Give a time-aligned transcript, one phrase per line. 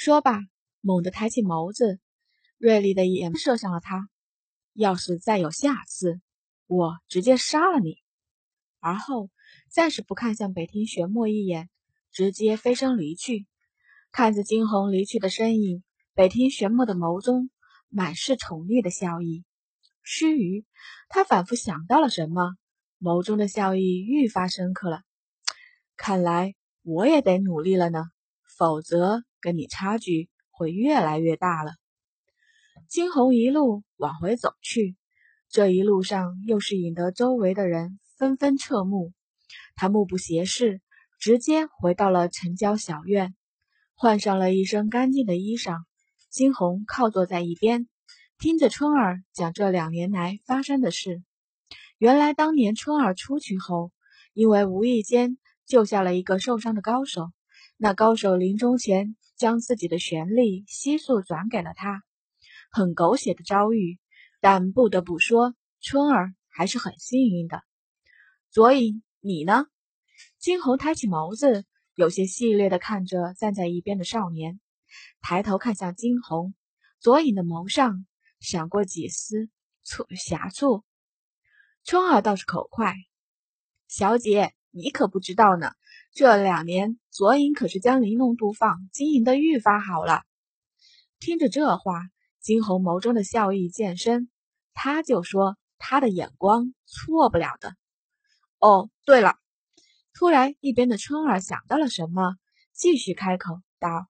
[0.00, 0.38] 说罢，
[0.80, 1.98] 猛地抬起眸子，
[2.56, 4.08] 锐利的眼射向了他。
[4.72, 6.20] 要是再有下次，
[6.68, 7.98] 我直接杀了你。
[8.78, 9.28] 而后，
[9.68, 11.68] 暂时不看向北庭玄墨一眼，
[12.12, 13.48] 直接飞身离去。
[14.12, 15.82] 看着惊鸿离去的身影，
[16.14, 17.50] 北庭玄墨的眸中
[17.88, 19.44] 满是宠溺的笑意。
[20.04, 20.64] 须臾，
[21.08, 22.54] 他仿佛想到了什么，
[23.00, 25.02] 眸中的笑意愈发深刻了。
[25.96, 28.04] 看来我也得努力了呢，
[28.56, 31.72] 否则跟你差距会越来越大了。
[32.88, 34.96] 惊鸿一路往回走去，
[35.48, 39.12] 这一路上又是引得周围的人纷纷侧目。
[39.74, 40.80] 他目不斜视，
[41.18, 43.34] 直接回到了城郊小院，
[43.94, 45.78] 换上了一身干净的衣裳。
[46.30, 47.88] 惊鸿靠坐在一边，
[48.38, 51.22] 听着春儿讲这两年来发生的事。
[51.96, 53.92] 原来当年春儿出去后，
[54.34, 57.30] 因为无意间救下了一个受伤的高手，
[57.76, 62.02] 那高手临终前将自己的权力悉数转给了他。
[62.70, 63.98] 很狗血的遭遇，
[64.40, 67.62] 但不得不说，春儿还是很幸运的。
[68.50, 69.66] 左影，你呢？
[70.38, 74.60] 金红抬起眸子，有些戏谑的看着站在一边的少年，
[75.20, 76.54] 抬头看向金红，
[76.98, 78.06] 左影的眸上
[78.40, 79.48] 闪过几丝
[79.82, 80.84] 醋狭醋。
[81.84, 82.94] 春儿倒是口快，
[83.86, 85.72] 小姐，你可不知道呢，
[86.12, 90.22] 这两年左影可是将玲珑毒坊经营的愈发好了。
[91.18, 92.02] 听着这话。
[92.40, 94.30] 金红眸中的笑意渐深，
[94.72, 97.74] 他就说：“他的眼光错不了的。”
[98.58, 99.36] 哦，对了，
[100.14, 102.36] 突然一边的春儿想到了什么，
[102.72, 104.06] 继续开口道：“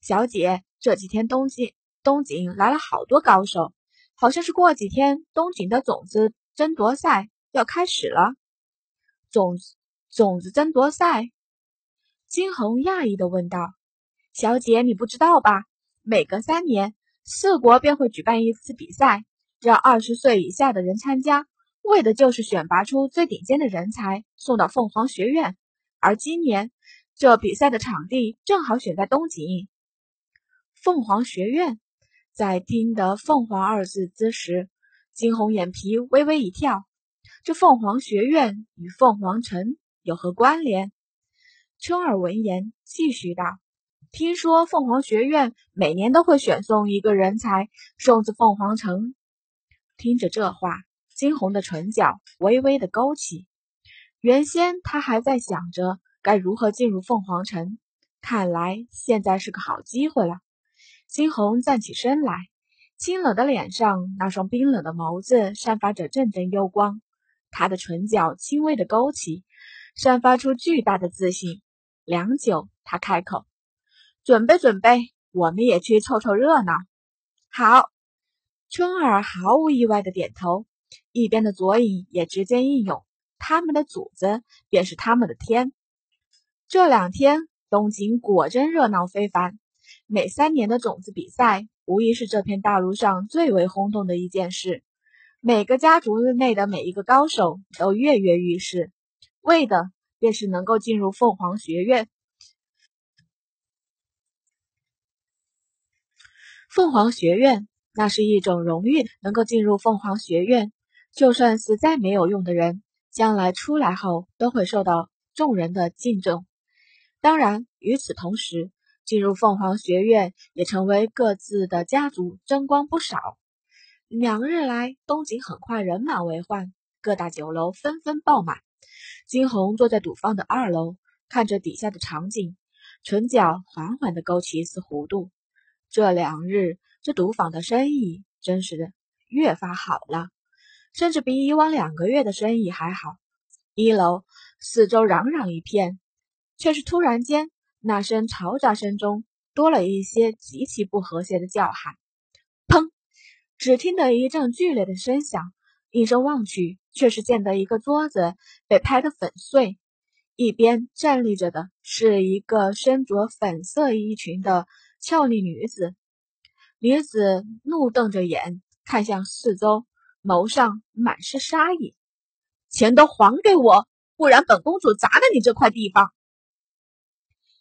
[0.00, 3.72] 小姐，这几天东京东景来了好多高手，
[4.14, 8.34] 好像是过几天东景的种子争夺赛要开始了。”
[9.30, 9.76] 种子
[10.10, 11.30] 种子争夺赛，
[12.28, 13.58] 金红讶异的问道
[14.32, 15.64] ：“小姐，你不知道吧？
[16.02, 16.94] 每隔三年。”
[17.30, 19.26] 四国便会举办一次比赛，
[19.60, 21.46] 让二十岁以下的人参加，
[21.82, 25.54] 为的就是选拔出最顶尖的人才，送到凤凰学院。
[26.00, 26.70] 而今年
[27.14, 29.68] 这比赛的场地正好选在东景。
[30.82, 31.78] 凤凰学院，
[32.32, 34.70] 在听得“凤凰”二字之时，
[35.12, 36.84] 惊鸿眼皮微微一跳。
[37.44, 39.76] 这凤凰学院与凤凰城
[40.08, 40.90] 有何关联？
[41.78, 43.44] 秋儿闻言，继续道。
[44.10, 49.14] 听说凤凰学院每年都会选送一个人才送至凤凰城。
[49.98, 50.78] 听着这话，
[51.14, 53.46] 金红的唇角微微的勾起。
[54.20, 57.76] 原先他还在想着该如何进入凤凰城，
[58.22, 60.38] 看来现在是个好机会了。
[61.06, 62.34] 金红站起身来，
[62.96, 67.02] 清冷的脸上那双冰冷的眸子散发着阵阵幽光，
[67.50, 69.44] 他的唇角轻微的勾起，
[69.94, 71.62] 散发出巨大的自信。
[72.04, 73.44] 良久，他开口。
[74.24, 76.72] 准备准备，我们也去凑凑热闹。
[77.50, 77.90] 好，
[78.70, 80.66] 春儿毫无意外的点头，
[81.12, 83.04] 一边的左影也直接应勇。
[83.38, 85.72] 他们的主子便是他们的天。
[86.66, 89.58] 这两天东京果真热闹非凡，
[90.06, 94.82] 每三年的种子比赛无疑是这片大陆上最为轰动的一件事。
[95.40, 98.90] 每个家族内的每一个高手都跃跃欲试，
[99.48, 102.06] 为的便是能够进入凤凰学院。
[106.68, 110.70] 凤凰学院，那是一种荣誉，能够进入凤凰学院，
[111.12, 116.44] 就算是再没有用的人，将来出来后都会受到众人的敬重。
[117.22, 118.70] 当然，与此同时，
[119.06, 123.16] 进入凤凰学院也成为各自的家族争光不少。
[124.08, 128.58] 两日来，东景很快人满为患，各大酒楼纷纷爆满。
[129.26, 130.96] 金红坐在赌坊的二楼，
[131.28, 132.56] 看着底下的场景，
[133.02, 135.30] 唇角缓缓地勾起一丝弧度。
[135.90, 138.92] 这两日，这赌坊的生意真是
[139.28, 140.28] 越发好了，
[140.92, 143.16] 甚至比以往两个月的生意还好。
[143.74, 144.24] 一楼
[144.60, 145.98] 四周嚷嚷一片，
[146.56, 147.50] 却是突然间，
[147.80, 149.24] 那声嘈杂声中
[149.54, 151.94] 多了一些极其不和谐的叫喊。
[152.66, 152.90] 砰！
[153.56, 155.52] 只听得一阵剧烈的声响，
[155.90, 158.34] 应声望去，却是见得一个桌子
[158.66, 159.78] 被拍得粉碎，
[160.36, 164.66] 一边站立着的是一个身着粉色衣裙的。
[165.00, 165.94] 俏丽女子，
[166.80, 169.86] 女子怒瞪着眼，看向四周，
[170.24, 171.94] 眸上满是杀意。
[172.68, 173.86] 钱都还给我，
[174.16, 176.12] 不然本公主砸了你这块地方！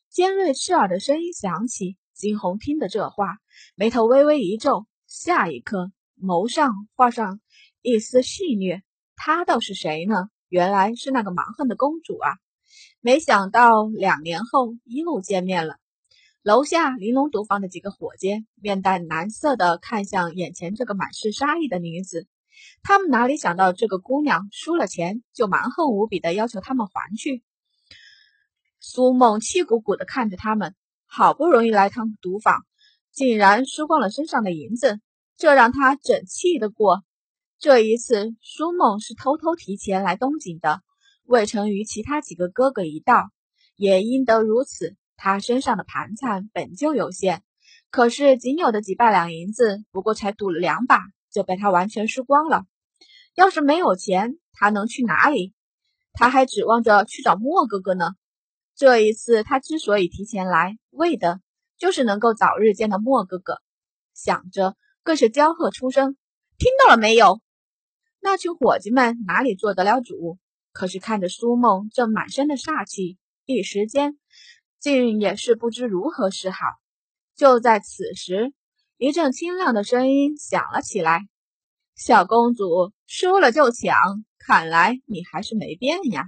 [0.09, 1.95] 尖锐刺耳的声音响起。
[2.15, 3.37] 金红听的这话，
[3.75, 7.39] 眉头微微一皱，下一刻，眸上画上
[7.83, 8.81] 一丝戏谑。
[9.17, 10.29] 她倒是谁呢？
[10.47, 12.37] 原来是那个蛮横的公主啊！
[13.01, 15.75] 没想到两年后又见面了。
[16.41, 22.27] 楼下玲珑毒坊的几个伙计面带难色的看向眼前这个满是杀意的女子，
[22.81, 27.43] 他们哪里想到这个姑娘输了钱就蛮横无比的要求他们还去。
[28.79, 30.73] 苏梦气鼓鼓的看着他们，
[31.07, 32.63] 好不容易来趟毒坊，
[33.11, 35.01] 竟然输光了身上的银子，
[35.35, 37.03] 这让他整气得过。
[37.59, 40.81] 这一次，苏梦是偷偷提前来东景的，
[41.23, 43.31] 未曾与其他几个哥哥一道。
[43.75, 47.41] 也因得如此，他身上的盘缠本就有限，
[47.89, 50.99] 可是仅有的几百两银子，不过才赌了两把，
[51.31, 52.65] 就被他完全输光了。
[53.33, 55.55] 要是没有钱，他能去哪里？
[56.13, 58.11] 他还指望着去找莫哥哥呢。
[58.75, 61.39] 这一次，他之所以提前来，为的
[61.79, 63.59] 就是能够早日见到莫哥哥。
[64.13, 66.17] 想着，更是娇喝出声
[66.59, 67.41] ：“听到了没有？”
[68.27, 70.37] 那群伙计们哪里做得了主？
[70.73, 74.19] 可是看着苏梦这满身的煞气，一时间
[74.81, 76.65] 竟也是不知如何是好。
[77.37, 78.51] 就在此时，
[78.97, 81.21] 一阵清亮的声音响了起来
[81.95, 83.95] ：“小公主输了就抢，
[84.37, 86.25] 看来你还是没变呀。”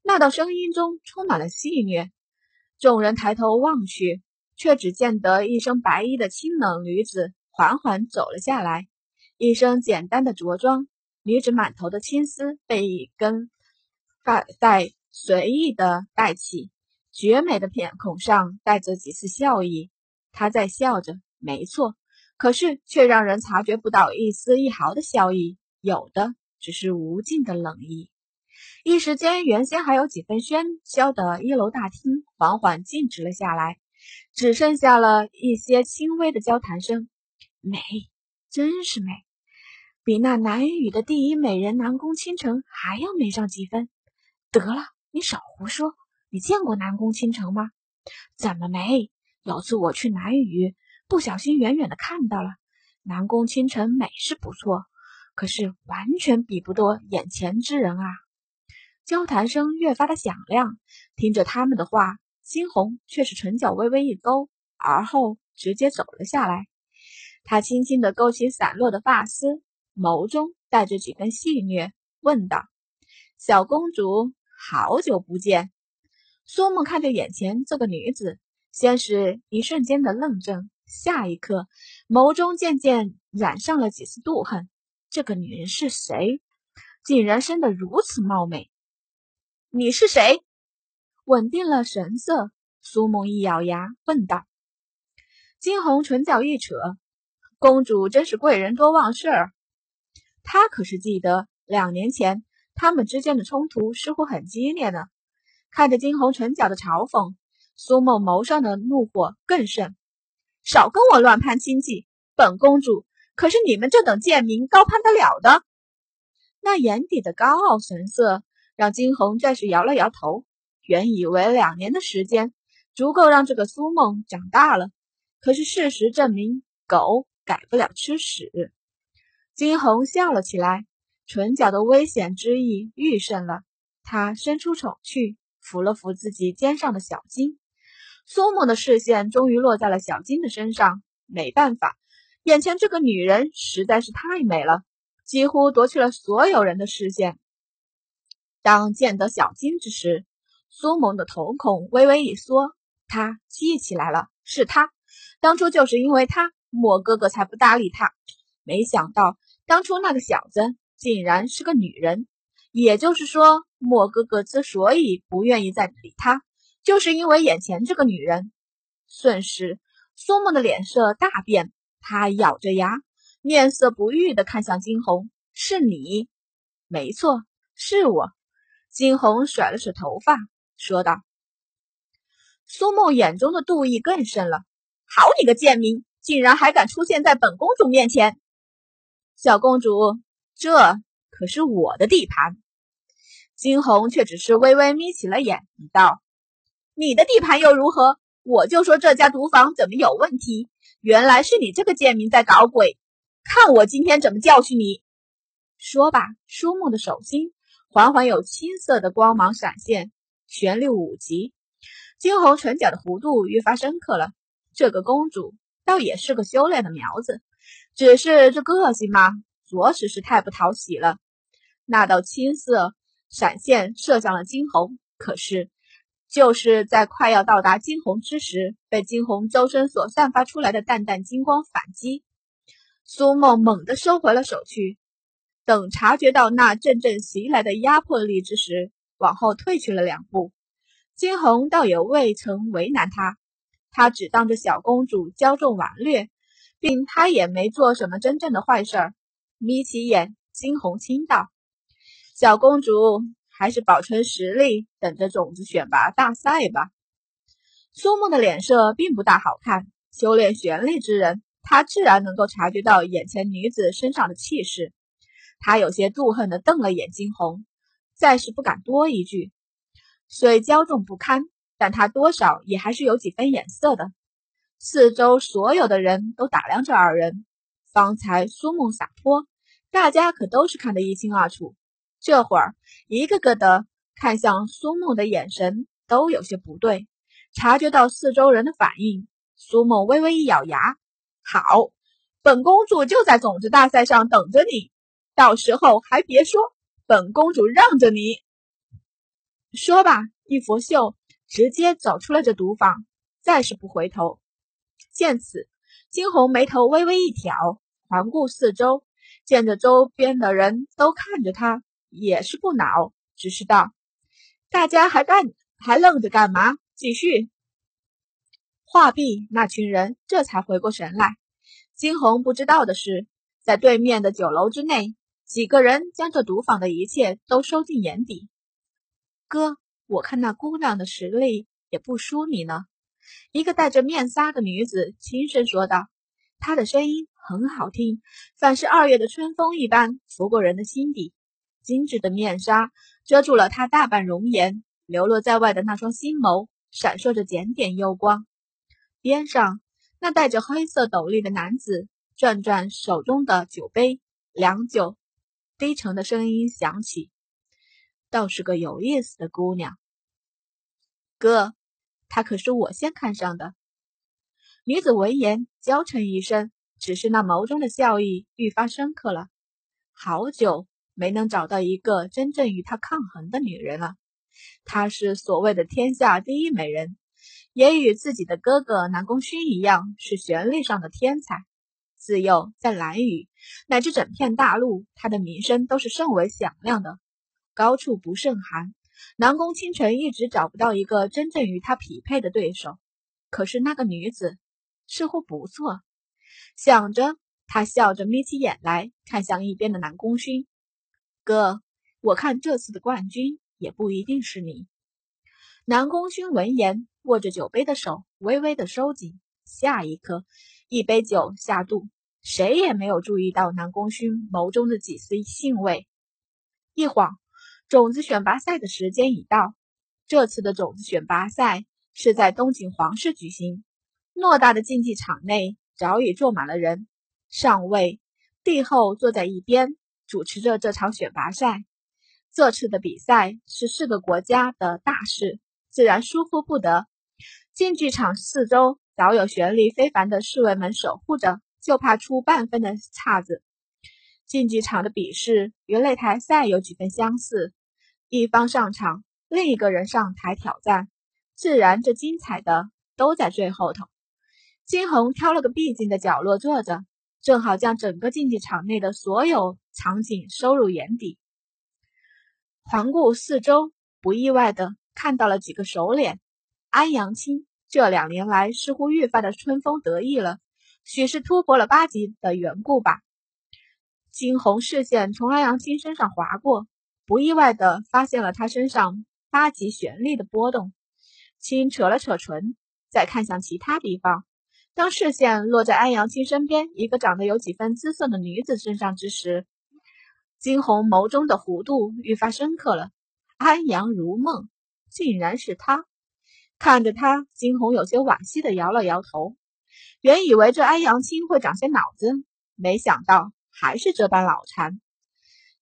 [0.00, 2.08] 那道声音中充满了戏谑，
[2.78, 4.22] 众人抬头望去，
[4.56, 8.86] 却只见得一身白衣的清冷女子缓缓走了下来。
[9.38, 10.88] 一身简单的着装，
[11.22, 13.50] 女子满头的青丝被一根
[14.24, 16.70] 发带随意的带起，
[17.12, 19.90] 绝美的面孔上带着几丝笑意。
[20.32, 21.96] 她在笑着，没错，
[22.38, 28.10] 可是却让人察觉不到一丝一毫的笑意，有的只是无尽的冷意。
[28.84, 33.76] 一时间，原先还有几分喧嚣的一楼大厅缓缓静止了下来，
[34.32, 37.10] 只剩下了一些轻微的交谈声。
[37.60, 37.78] 美，
[38.50, 39.12] 真是美，
[40.06, 43.88] 比那南雨的第一美人南宫倾城还要美上几分。
[44.52, 45.94] 得了，你少胡说！
[46.30, 47.70] 你见过南宫倾城吗？
[48.36, 49.10] 怎么没？
[49.42, 50.76] 有次我去南雨，
[51.08, 52.50] 不小心远远的看到了
[53.02, 54.84] 南宫倾城，美是不错，
[55.34, 58.06] 可是完全比不过眼前之人啊！
[59.04, 60.78] 交谈声越发的响亮，
[61.16, 66.66] 听着他们的话，金红却是唇角微微一勾，而后直接走了下来。
[67.42, 69.64] 他轻轻的勾起散落的发丝，
[69.96, 72.64] 眸中带着几分戏谑，问道
[73.38, 75.72] ：“小公主，好久不见。”
[76.44, 78.38] 苏梦看着眼前这个女子，
[78.70, 81.66] 先是一瞬间的愣怔，下一刻，
[82.08, 84.68] 眸中渐渐染上了几丝妒恨。
[85.08, 86.42] 这个女人是谁？
[87.02, 88.70] 竟然生得如此貌美！
[89.70, 90.42] 你是谁？
[91.24, 92.50] 稳定了神色，
[92.82, 94.44] 苏梦一咬牙问道。
[95.58, 96.74] 金红唇角一扯，
[97.58, 99.52] 公主真是贵人多忘事儿。
[100.46, 102.44] 他可是记得两年前
[102.74, 105.00] 他们之间的冲突似乎很激烈呢。
[105.70, 107.34] 看着金红唇角的嘲讽，
[107.74, 109.96] 苏梦眸上的怒火更甚。
[110.62, 112.06] 少跟我乱攀亲戚，
[112.36, 113.04] 本公主
[113.34, 115.64] 可是你们这等贱民高攀得了的。
[116.62, 118.42] 那眼底的高傲神色。
[118.76, 120.44] 让金红暂时摇了摇头，
[120.82, 122.52] 原以为两年的时间
[122.94, 124.90] 足够让这个苏梦长大了，
[125.40, 128.74] 可是事实证明，狗改不了吃屎。
[129.56, 130.84] 金红笑了起来，
[131.26, 133.62] 唇角的危险之意愈甚了。
[134.02, 137.58] 他伸出手去抚了抚自己肩上的小金，
[138.26, 141.02] 苏梦的视线终于落在了小金的身上。
[141.24, 141.96] 没办法，
[142.42, 144.82] 眼前这个女人实在是太美了，
[145.24, 147.38] 几乎夺去了所有人的视线。
[148.60, 150.26] 当见得小金之时，
[150.68, 152.74] 苏萌的瞳孔微微一缩，
[153.08, 154.90] 他记起来了，是他，
[155.40, 158.12] 当初就是因为他，莫哥哥才不搭理他。
[158.68, 160.62] 没想到当初那个小子
[160.96, 162.28] 竟然是个女人，
[162.70, 166.40] 也就是说，莫哥哥之所以不愿意再理他，
[166.84, 168.52] 就是因为眼前这个女人。
[169.08, 169.78] 瞬时，
[170.14, 172.90] 苏梦的脸色大变，他咬着牙，
[173.40, 176.28] 面色不悦的看向金红：“是你？
[176.86, 177.42] 没错，
[177.74, 178.30] 是我。”
[178.90, 180.36] 金红甩了甩头发，
[180.76, 181.22] 说道
[182.66, 184.58] ：“苏梦眼中的妒意更甚了。
[185.04, 188.38] 好你个贱民，竟然还敢出现在本公主面前！
[189.36, 190.18] 小公主，
[190.56, 190.72] 这
[191.30, 192.56] 可是我的地盘。”
[193.54, 196.22] 金红却只是微微眯起了眼，道
[196.94, 198.18] ：“你的地盘又如何？
[198.42, 200.68] 我就说这家毒房怎么有问题，
[201.00, 202.98] 原来是你这个贱民在搞鬼！
[203.44, 205.02] 看我今天怎么教训你！”
[205.78, 207.52] 说罢，苏梦的手心。
[207.88, 210.12] 缓缓有青色的光芒闪现，
[210.46, 211.52] 旋律五级。
[212.18, 214.32] 金红唇角的弧度愈发深刻了。
[214.74, 217.40] 这个公主倒也是个修炼的苗子，
[217.96, 219.30] 只是这个性嘛，
[219.66, 221.16] 着实是太不讨喜了。
[221.86, 222.94] 那道青色
[223.30, 225.70] 闪现射向了金红，可是
[226.28, 232.22] 就是在快要到达惊鸿之时，被惊鸿周身所散发出来的淡淡金光反击。
[233.02, 234.98] 苏梦猛地收回了手去，
[235.64, 240.52] 等察觉到那阵阵袭来的压迫力之时，往后退去了两步。
[241.14, 243.38] 惊鸿倒也未曾为难他，
[243.90, 246.28] 他只当着小公主骄纵顽劣，
[246.80, 249.14] 并他也没做什么真正的坏事儿。
[249.58, 251.48] 眯起眼，惊鸿轻道
[252.34, 252.92] ：“小公主。”
[253.58, 256.90] 还是保存实力，等着种子选拔大赛吧。
[257.94, 264.92] 苏梦的脸色并不大好看，修炼玄力之人，他自然能够察觉到眼前女子身上的气势。
[265.58, 267.64] 他有些妒恨的瞪了眼惊鸿，
[268.14, 269.52] 再是不敢多一句。
[270.28, 271.44] 虽骄纵不堪，
[271.78, 274.12] 但他多少也还是有几分眼色的。
[274.78, 277.44] 四周所有的人都打量着二人，
[277.92, 279.46] 方才苏梦洒脱，
[279.90, 281.74] 大家可都是看得一清二楚。
[282.20, 282.74] 这会儿，
[283.06, 287.08] 一个个的看向苏梦的眼神都有些不对。
[287.52, 290.78] 察觉到四周人的反应，苏梦微微一咬牙
[291.42, 291.90] ：“好，
[292.42, 294.90] 本公主就在种子大赛上等着你，
[295.34, 296.60] 到时候还别说，
[297.06, 298.42] 本公主让着你。”
[299.72, 301.16] 说罢，一拂袖，
[301.48, 303.06] 直接走出了这毒房，
[303.42, 304.38] 再是不回头。
[305.12, 305.68] 见此，
[306.10, 309.04] 惊鸿眉头微微一挑，环顾四周，
[309.44, 311.82] 见着周边的人都看着他。
[312.08, 313.92] 也是不恼，只是道
[314.70, 316.78] ：“大家还干还愣着干嘛？
[316.94, 317.50] 继续。”
[318.84, 321.36] 话毕，那群人这才回过神来。
[321.94, 323.26] 惊鸿不知道的是，
[323.62, 328.48] 在对面的酒楼之内，几个人将这赌坊的一切都收进眼底。
[329.46, 329.76] 哥，
[330.06, 332.86] 我看那姑娘的实力也不输你呢。”
[333.52, 336.08] 一个戴着面纱的女子轻声说道，
[336.58, 338.20] 她的声音很好听，
[338.58, 341.32] 反是二月的春风一般，拂过人的心底。
[341.82, 342.90] 精致的面纱
[343.24, 348.44] 遮住了她大半容颜，流落在外的那双星眸闪烁着点点幽光。
[349.20, 349.80] 边上
[350.18, 354.20] 那戴着黑色斗笠的男子转转手中的酒杯，
[354.52, 355.16] 良久，
[355.78, 357.30] 低沉的声音响起
[358.30, 359.96] ：“倒是个有意思的姑娘，
[361.38, 361.75] 哥，
[362.28, 363.74] 她可是我先看上的。”
[364.84, 369.48] 女子闻言娇嗔一声，只是那眸中的笑意愈发深刻了。
[370.12, 370.86] 好久。
[371.18, 374.16] 没能找到一个真正与她抗衡的女人了。
[374.84, 377.16] 她是所谓的天下第一美人，
[377.72, 381.64] 也与自己的哥哥南宫勋一样，是玄力上的天才。
[382.18, 383.48] 自幼在蓝雨
[383.86, 387.18] 乃至整片大陆，她的名声都是甚为响亮的。
[387.72, 388.94] 高处不胜寒，
[389.36, 392.98] 南宫清晨一直找不到一个真正与他匹配的对手。
[393.50, 394.58] 可是那个女子
[395.06, 396.00] 似乎不错，
[396.76, 400.66] 想着，他笑着眯起眼来，看向一边的南宫勋。
[401.44, 401.80] 哥，
[402.20, 404.86] 我看这次的冠军也不一定是你。
[405.84, 409.40] 南宫勋闻言，握着酒杯的手微微的收紧。
[409.64, 410.44] 下一刻，
[410.88, 412.08] 一杯酒下肚，
[412.42, 416.06] 谁也没有注意到南宫勋眸中的几丝兴味。
[416.94, 417.36] 一晃，
[417.88, 419.74] 种子选拔赛的时间已到。
[420.26, 423.84] 这次的种子选拔赛是在东景皇室举行，
[424.34, 427.06] 偌大的竞技场内早已坐满了人，
[427.48, 428.20] 上位、
[428.64, 429.96] 帝后坐在一边。
[430.26, 431.84] 主持着这场选拔赛，
[432.52, 437.06] 这次的比赛是四个国家的大事，自然疏忽不得。
[437.72, 443.62] 竞技场四周早有玄力非凡的侍卫们守护着，就怕出半分的岔子。
[444.46, 447.72] 竞技场的比试与擂台赛有几分相似，
[448.28, 451.08] 一方上场，另一个人上台挑战，
[451.54, 454.06] 自然这精彩的都在最后头。
[454.84, 457.04] 金红挑了个僻静的角落坐着。
[457.42, 461.38] 正好将整个竞技场内的所有场景收入眼底，
[462.82, 466.40] 环顾四周，不意外的看到了几个熟脸。
[466.90, 470.58] 安阳青这两年来似乎愈发的春风得意了，
[471.04, 473.20] 许是突破了八级的缘故吧。
[474.36, 476.86] 惊鸿视线从安阳青身上划过，
[477.24, 480.92] 不意外的发现了他身上八级玄力的波动。
[481.58, 482.76] 青扯了扯唇，
[483.08, 484.44] 再看向其他地方。
[484.92, 489.66] 当视线落在安阳青身边一个长得有几分姿色的女子身上之时，
[490.58, 493.08] 惊鸿眸中的弧度愈发深刻了。
[493.56, 494.68] 安阳如梦，
[495.08, 496.04] 竟然是她！
[496.78, 499.56] 看着她，惊鸿有些惋惜的摇了摇头。
[500.20, 505.00] 原以为这安阳青会长些脑子，没想到还是这般脑残。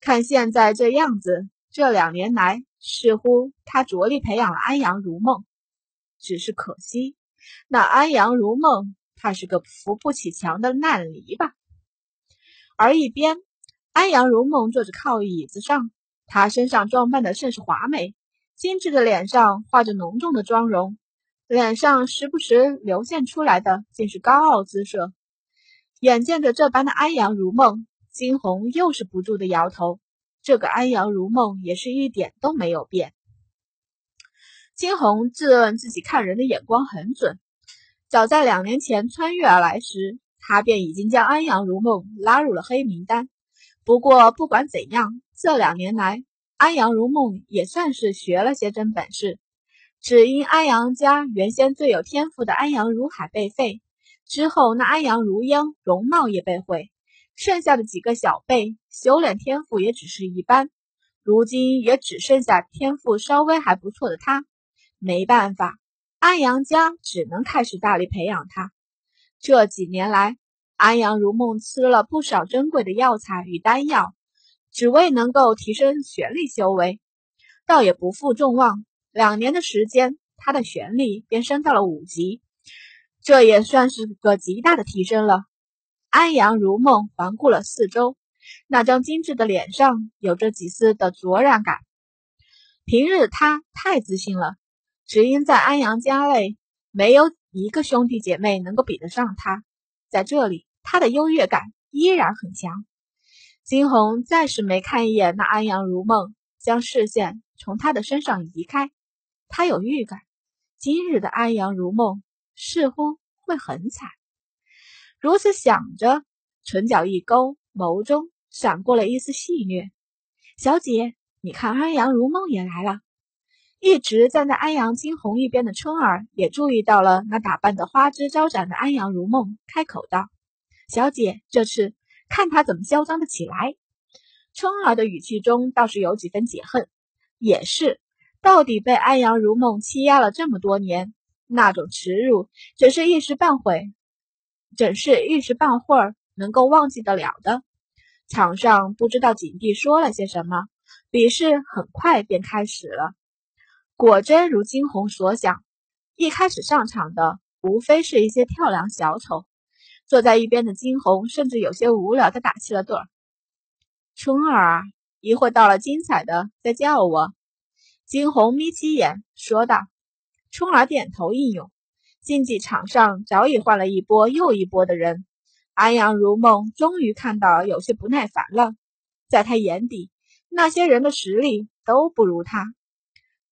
[0.01, 5.45] 看现在这样子，这两年来似乎他着力培养了安阳如梦，
[6.19, 7.17] 只是可惜，
[7.69, 8.95] 那安阳如梦。
[9.17, 11.55] 怕是个扶不起墙的烂泥吧。
[12.77, 13.39] 而一边，
[13.93, 15.91] 安阳如梦坐着靠椅子上，
[16.27, 18.15] 她身上装扮的甚是华美，
[18.55, 20.99] 精致的脸上画着浓重的妆容，
[21.47, 25.15] 脸上时不时流现出来的竟是高傲姿色。
[26.05, 30.01] 眼见着这般的安阳如梦，金红又是不住的摇头。
[30.43, 33.15] 这个安阳如梦也是一点都没有变。
[34.77, 37.39] 金红自问自己看人的眼光很准，
[38.07, 43.31] 早在两年前穿越而来时，他便已经将安阳如梦拉入了黑名单。
[43.83, 46.23] 不过不管怎样，这两年来，
[46.59, 49.39] 安阳如梦也算是学了些真本事。
[50.03, 53.81] 只因安阳家原先最有天赋的安阳如海被废。
[54.27, 56.91] 之后，那安阳如英容貌也被毁，
[57.37, 60.71] 剩下的几个小辈修炼天赋也只是一般，
[61.23, 64.45] 如今也只剩下天赋稍微还不错的他。
[64.99, 65.77] 没办法，
[66.19, 68.73] 安阳家只能开始大力培养他。
[69.39, 70.37] 这几年来，
[70.77, 74.15] 安阳如梦吃了不少珍贵的药材与丹药，
[74.73, 76.99] 只为能够提升玄力修为，
[77.67, 82.41] 倒也不负众望，两年的时间，他的玄力便升到了五级。
[83.25, 85.45] 这也算是个极大的提升了。
[86.11, 88.19] 安阳如梦环顾了四周，
[88.67, 91.79] 那张精致的脸上有着几丝的灼然感。
[92.85, 94.57] 平日他太自信了，
[95.07, 96.59] 只因在安阳家内
[96.91, 99.65] 没有一个兄弟姐妹能够比得上他。
[100.11, 102.85] 在这里，他的优越感依然很强。
[103.65, 108.91] 金红暂时没看一眼那安阳如梦，将视线从他的身上移开。
[109.49, 110.21] 他有预感，
[110.77, 112.23] 今日的安阳如梦。
[112.55, 114.09] 似乎会很惨。
[115.19, 116.23] 如此想着，
[116.65, 119.91] 唇角一勾，眸中闪过了一丝戏谑。
[120.57, 123.01] 小姐，你看，安阳如梦也来了。
[123.81, 130.29] 一直站在安阳惊鸿一边的春儿也注意到了那打扮的花枝招展的安阳如梦，开口道
[130.89, 131.93] ：“小姐，这次
[132.29, 133.75] 看他怎么嚣张的起来。”
[134.55, 136.89] 春儿的语气中倒是有几分解恨。
[137.39, 138.01] 也是，
[138.41, 141.13] 到底被安阳如梦欺压了这么多年。
[141.55, 143.93] 那种耻辱，只是一时半会，
[144.77, 147.63] 只是一时半会儿能够忘记得了的。
[148.27, 150.65] 场上不知道景帝说了些什么，
[151.11, 153.15] 比试很快便开始了。
[153.95, 155.63] 果真如惊鸿所想，
[156.17, 159.45] 一开始上场的无非是一些跳梁小丑。
[160.07, 163.07] 坐在一边的惊鸿甚至有些无聊的打起了盹儿。
[164.17, 164.83] 春儿啊，
[165.21, 167.33] 一会到了精彩的再叫我。
[168.07, 169.79] 惊鸿眯起眼说道。
[170.55, 171.63] 冲儿点头应允，
[172.23, 175.27] 竞技场上早已换了一波又一波的人。
[175.73, 178.77] 安阳如梦终于看到有些不耐烦了，
[179.29, 180.13] 在他眼底，
[180.49, 182.73] 那些人的实力都不如他。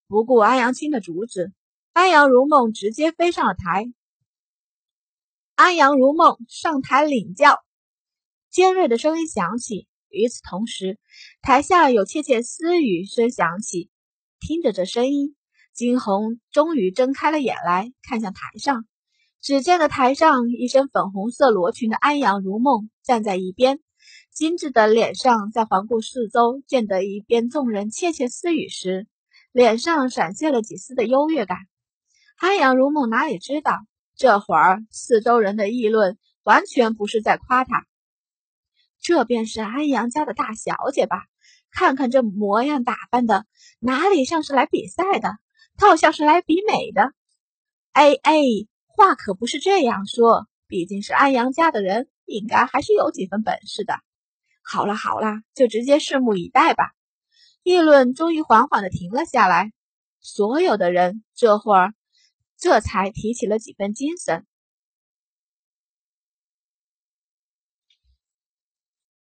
[0.06, 1.52] 不顾安阳青的阻止，
[1.92, 3.92] 安阳如梦直接飞上了台。
[5.56, 7.58] 安阳如梦上台领教，
[8.48, 9.88] 尖锐的声音响起。
[10.08, 11.00] 与此同时，
[11.40, 13.90] 台下有窃窃私语声响起。
[14.38, 15.34] 听着这声音。
[15.72, 18.85] 金红终于睁开了眼来，看向台上，
[19.40, 23.80] 只见的台上一身粉红色罗裙的安阳如梦站在一边，
[24.30, 29.06] 精致的脸上在环顾四周，见得一边众人窃窃私语时，
[29.50, 31.56] 脸上闪现了几丝的优越感。
[32.37, 33.78] 安阳如梦哪里知道，
[34.14, 37.87] 这会儿四周人的议论完全不是在夸他，
[39.00, 41.24] 这便是安阳家的大小姐吧？
[41.70, 43.46] 看看这模样打扮的，
[43.80, 45.38] 哪里像是来比赛的？
[45.88, 47.12] 好像是来比美的，
[47.92, 48.40] 哎哎，
[48.87, 54.01] 话可不是这样说，毕竟是安阳家的人，应该还是有几分本事的。
[54.62, 56.92] 好了好了，就直接拭目以待吧。
[57.62, 59.73] 议论终于缓缓的停了下来，
[60.21, 61.95] 所有的人这会儿
[62.57, 64.47] 这才提起了几分精神。